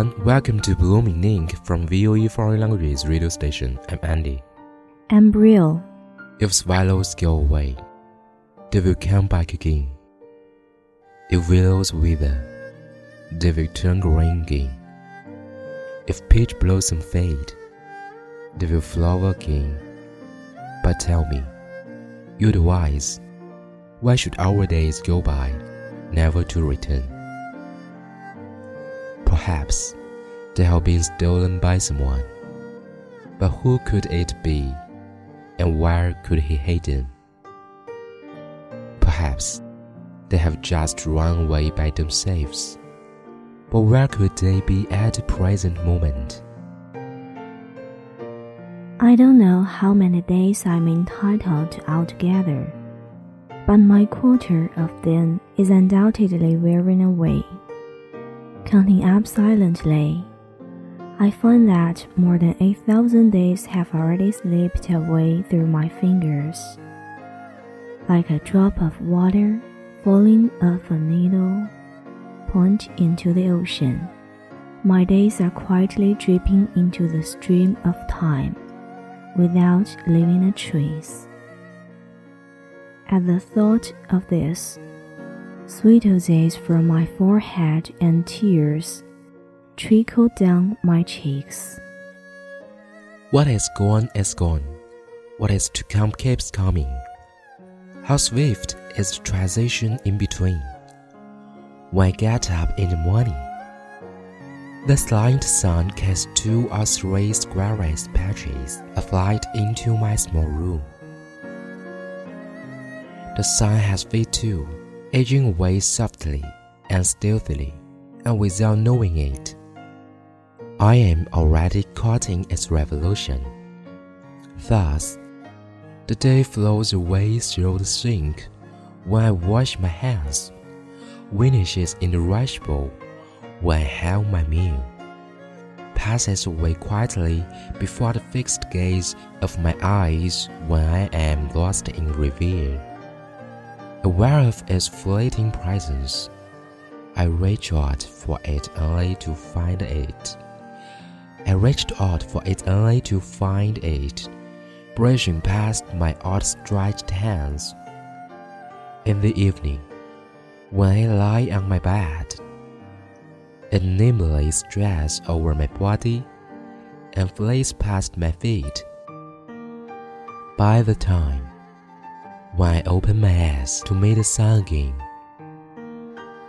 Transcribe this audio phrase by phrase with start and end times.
[0.00, 3.78] Everyone, welcome to Blooming Ink from VOE Foreign Languages radio station.
[3.90, 4.42] I'm Andy.
[5.10, 5.82] Embryo.
[6.40, 7.76] If swallows go away,
[8.70, 9.90] they will come back again.
[11.30, 12.34] If willows wither,
[13.30, 14.70] they will turn green again.
[16.06, 17.52] If peach blossom fade,
[18.56, 19.78] they will flower again.
[20.82, 21.42] But tell me,
[22.38, 23.20] you the wise,
[24.00, 25.52] why should our days go by,
[26.10, 27.19] never to return?
[29.40, 29.96] Perhaps
[30.54, 32.22] they have been stolen by someone.
[33.38, 34.70] But who could it be,
[35.58, 37.08] and where could he hide them?
[39.00, 39.62] Perhaps
[40.28, 42.78] they have just run away by themselves.
[43.70, 46.42] But where could they be at the present moment?
[49.00, 52.70] I don't know how many days I'm entitled to altogether,
[53.66, 57.42] but my quarter of them is undoubtedly wearing away.
[58.70, 60.24] Counting up silently,
[61.18, 66.78] I find that more than 8,000 days have already slipped away through my fingers.
[68.08, 69.60] Like a drop of water
[70.04, 71.66] falling off a needle
[72.46, 74.08] point into the ocean,
[74.84, 78.54] my days are quietly dripping into the stream of time
[79.36, 81.26] without leaving a trace.
[83.08, 84.78] At the thought of this,
[85.70, 89.04] sweet oozes from my forehead and tears
[89.76, 91.78] trickle down my cheeks.
[93.30, 94.64] What is gone is gone.
[95.38, 96.92] What is to come keeps coming.
[98.02, 100.60] How swift is the transition in between.
[101.92, 103.40] When I get up in the morning,
[104.88, 110.82] the slight sun casts two or three squarish patches of light into my small room.
[113.36, 114.66] The sun has faded too,
[115.12, 116.44] edging away softly
[116.88, 117.74] and stealthily,
[118.24, 119.56] and without knowing it.
[120.78, 123.44] I am already caught in its revolution.
[124.68, 125.18] Thus,
[126.06, 128.48] the day flows away through the sink
[129.04, 130.52] when I wash my hands,
[131.32, 132.92] vanishes in the rice bowl
[133.60, 134.84] when I have my meal,
[135.94, 137.44] passes away quietly
[137.78, 142.80] before the fixed gaze of my eyes when I am lost in reverie.
[144.02, 146.30] Aware of its fleeting presence,
[147.16, 150.38] I reach out for it only to find it.
[151.46, 154.26] I reached out for it only to find it,
[154.96, 157.74] brushing past my outstretched hands.
[159.04, 159.82] In the evening,
[160.70, 162.34] when I lie on my bed,
[163.70, 166.24] it nimbly stretches over my body
[167.12, 168.82] and flees past my feet.
[170.56, 171.49] By the time
[172.56, 174.94] when I open my eyes to meet the sun again,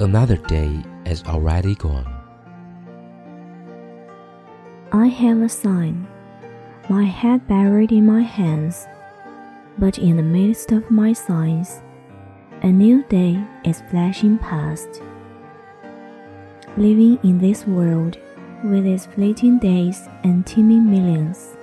[0.00, 2.06] another day is already gone.
[4.92, 6.06] I have a sign,
[6.88, 8.86] my head buried in my hands,
[9.76, 11.82] but in the midst of my signs,
[12.62, 15.02] a new day is flashing past.
[16.76, 18.16] Living in this world
[18.64, 21.57] with its fleeting days and teeming millions,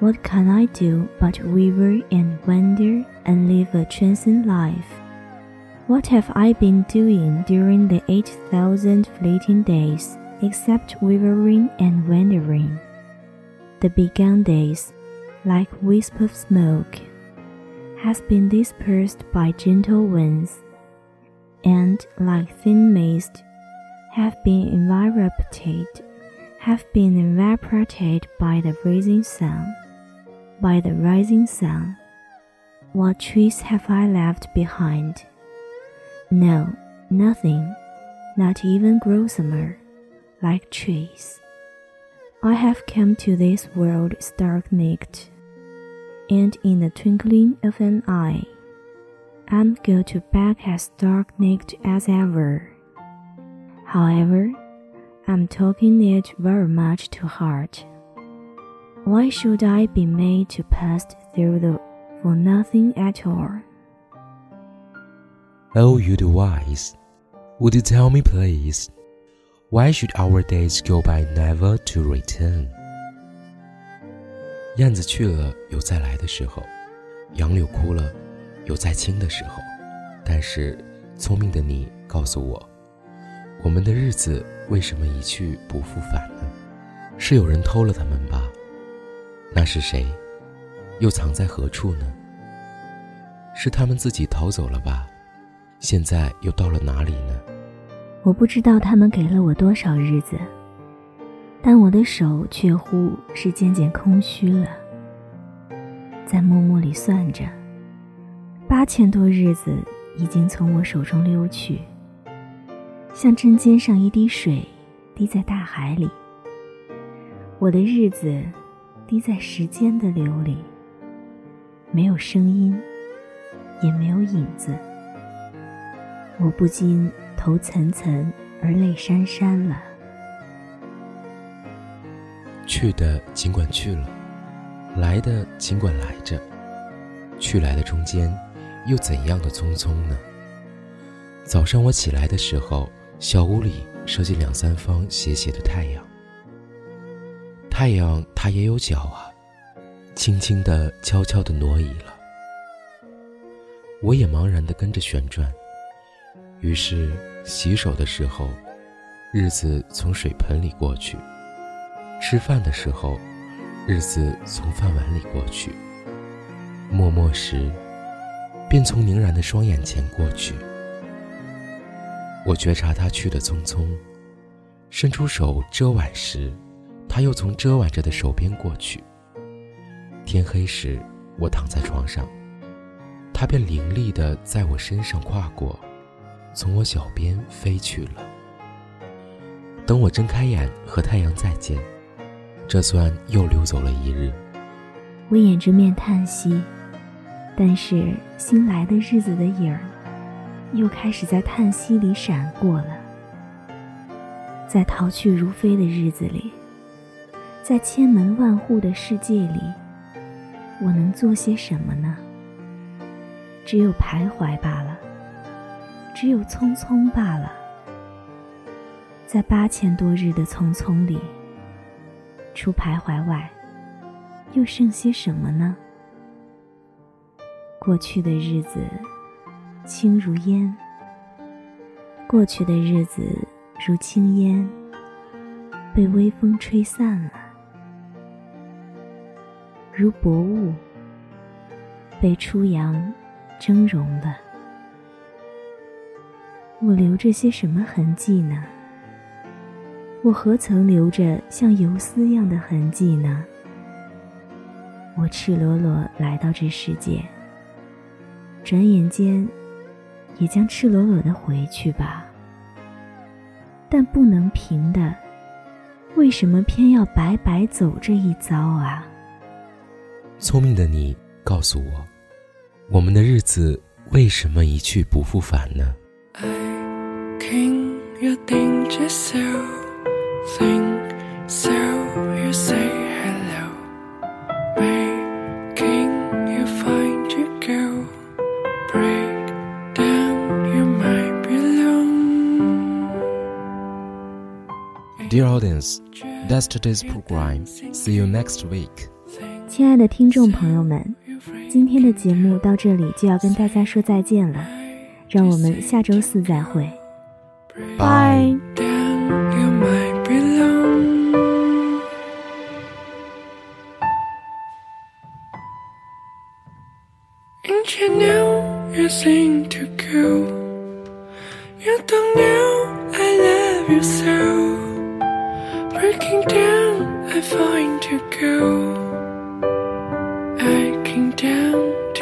[0.00, 4.86] what can I do but waver and wonder and live a transient life?
[5.88, 12.78] What have I been doing during the 8,000 fleeting days except wavering and wandering?
[13.80, 14.94] The begun days,
[15.44, 16.98] like wisp of smoke,
[17.98, 20.60] has been dispersed by gentle winds,
[21.64, 23.42] and like thin mist,
[24.14, 26.04] have been evaporated,
[26.58, 29.74] have been evaporated by the rising sun,
[30.60, 31.96] by the rising sun.
[32.92, 35.24] What trees have I left behind?
[36.30, 36.72] No,
[37.08, 37.74] nothing,
[38.36, 39.78] not even gossamer,
[40.42, 41.40] like trees.
[42.42, 45.28] I have come to this world stark naked,
[46.30, 48.44] and in the twinkling of an eye,
[49.48, 52.70] I'm go to back as stark naked as ever.
[53.84, 54.52] However,
[55.26, 57.84] I'm talking it very much to heart.
[59.09, 61.79] Why should I be made to pass through the
[62.21, 63.61] for nothing at all?
[65.75, 66.95] Oh, you the wise,
[67.59, 68.89] would you tell me, please,
[69.69, 72.67] why should our days go by never to return?
[74.77, 76.63] 燕子去了，有再来的时候；
[77.33, 78.11] 杨柳枯了，
[78.65, 79.61] 有再青的时候。
[80.23, 80.77] 但是，
[81.17, 82.69] 聪明的你告诉我，
[83.63, 86.41] 我们的日子为什么一去不复返呢？
[87.17, 88.38] 是有人偷了他们吧？
[89.52, 90.06] 那是谁？
[91.00, 92.06] 又藏在何处呢？
[93.54, 95.06] 是他们自己逃走了吧？
[95.80, 97.40] 现在又到了哪里呢？
[98.22, 100.38] 我不知道他们给了我多少日子，
[101.62, 104.68] 但我的手却乎是渐渐空虚了。
[106.26, 107.44] 在默默里算着，
[108.68, 109.74] 八千多日子
[110.16, 111.80] 已经从我手中溜去，
[113.14, 114.62] 像针尖上一滴水，
[115.14, 116.08] 滴在大海里。
[117.58, 118.42] 我的日子
[119.10, 120.56] 滴在时间的流里，
[121.90, 122.80] 没有声音，
[123.82, 124.72] 也没有影子。
[126.38, 128.24] 我不禁头涔涔
[128.62, 129.82] 而泪潸潸了。
[132.68, 134.08] 去的尽管去了，
[134.96, 136.40] 来的尽管来着，
[137.40, 138.32] 去来的中间，
[138.86, 140.16] 又怎样的匆匆呢？
[141.42, 146.09] 早上我起来的时候，小屋里射进两三方斜斜的太阳。
[147.80, 149.32] 太阳它也有脚啊，
[150.14, 152.14] 轻轻的、悄悄的挪移了。
[154.02, 155.50] 我也茫然的跟着旋转。
[156.60, 157.10] 于是，
[157.42, 158.50] 洗手的时候，
[159.32, 161.16] 日子从水盆里过去；
[162.20, 163.18] 吃饭的时候，
[163.86, 165.70] 日子从饭碗里过去；
[166.90, 167.72] 默默时，
[168.68, 170.54] 便从凝然的双眼前过去。
[172.44, 173.88] 我觉察他去的匆匆，
[174.90, 176.52] 伸出手遮挽时，
[177.12, 179.02] 他又从遮挽着的手边过去。
[180.24, 180.96] 天黑时，
[181.40, 182.24] 我躺在床上，
[183.34, 185.76] 他便凌厉地在我身上跨过。
[186.54, 188.22] 从我脚边飞去了。
[189.86, 191.78] 等我睁开眼和太阳再见，
[192.68, 194.32] 这算又溜走了一日。
[195.28, 196.60] 我掩着面叹息，
[197.56, 199.80] 但是新来的日子的影儿，
[200.74, 202.98] 又开始在叹息里闪过了。
[204.68, 206.52] 在逃去如飞的日子里，
[207.62, 209.60] 在千门万户的世界里，
[210.80, 212.16] 我能做些什么呢？
[213.64, 214.98] 只有徘徊罢了。
[216.12, 217.50] 只有匆匆罢了，
[219.26, 221.18] 在八千多日的匆匆里，
[222.52, 223.48] 除徘徊外，
[224.52, 225.74] 又剩些什么呢？
[227.78, 228.80] 过去的日子
[229.86, 230.76] 轻如烟，
[232.26, 233.22] 过去的日子
[233.86, 234.68] 如轻烟，
[235.94, 237.30] 被微风吹散了；
[240.00, 240.72] 如薄雾，
[242.22, 243.12] 被初阳
[243.58, 244.34] 蒸融了。
[246.80, 248.64] 我留着些什么痕迹呢？
[250.22, 253.44] 我何曾留着像游丝样的痕迹呢？
[255.18, 257.22] 我赤裸裸来到这世界，
[258.64, 259.46] 转眼间
[260.38, 262.24] 也将赤裸裸的回去吧。
[263.90, 265.14] 但不能平的，
[266.14, 269.06] 为什么偏要白白走这一遭啊？
[270.40, 272.04] 聪明的你告诉我，
[272.88, 273.78] 我们的日子
[274.10, 275.94] 为什么一去不复返呢
[278.20, 278.90] you think
[280.58, 281.14] think
[281.46, 282.88] so you say
[283.22, 283.70] hello
[284.78, 286.10] Making
[286.48, 288.04] you find you go
[288.90, 289.52] break
[289.94, 292.08] down you might belong
[295.28, 296.00] Dear audience,
[296.48, 297.66] that's today's program.
[297.66, 299.10] See you next week.
[299.70, 301.14] 亲爱的听众朋友们，
[301.70, 304.66] 今天的节目到这里就要跟大家说再见了，
[305.28, 306.90] 让我们下周四再会。
[307.96, 308.58] Bye.
[317.62, 320.48] down, you know you seem to go.
[321.78, 324.26] You don't know I love you so.
[325.90, 328.99] Breaking down, I find to go.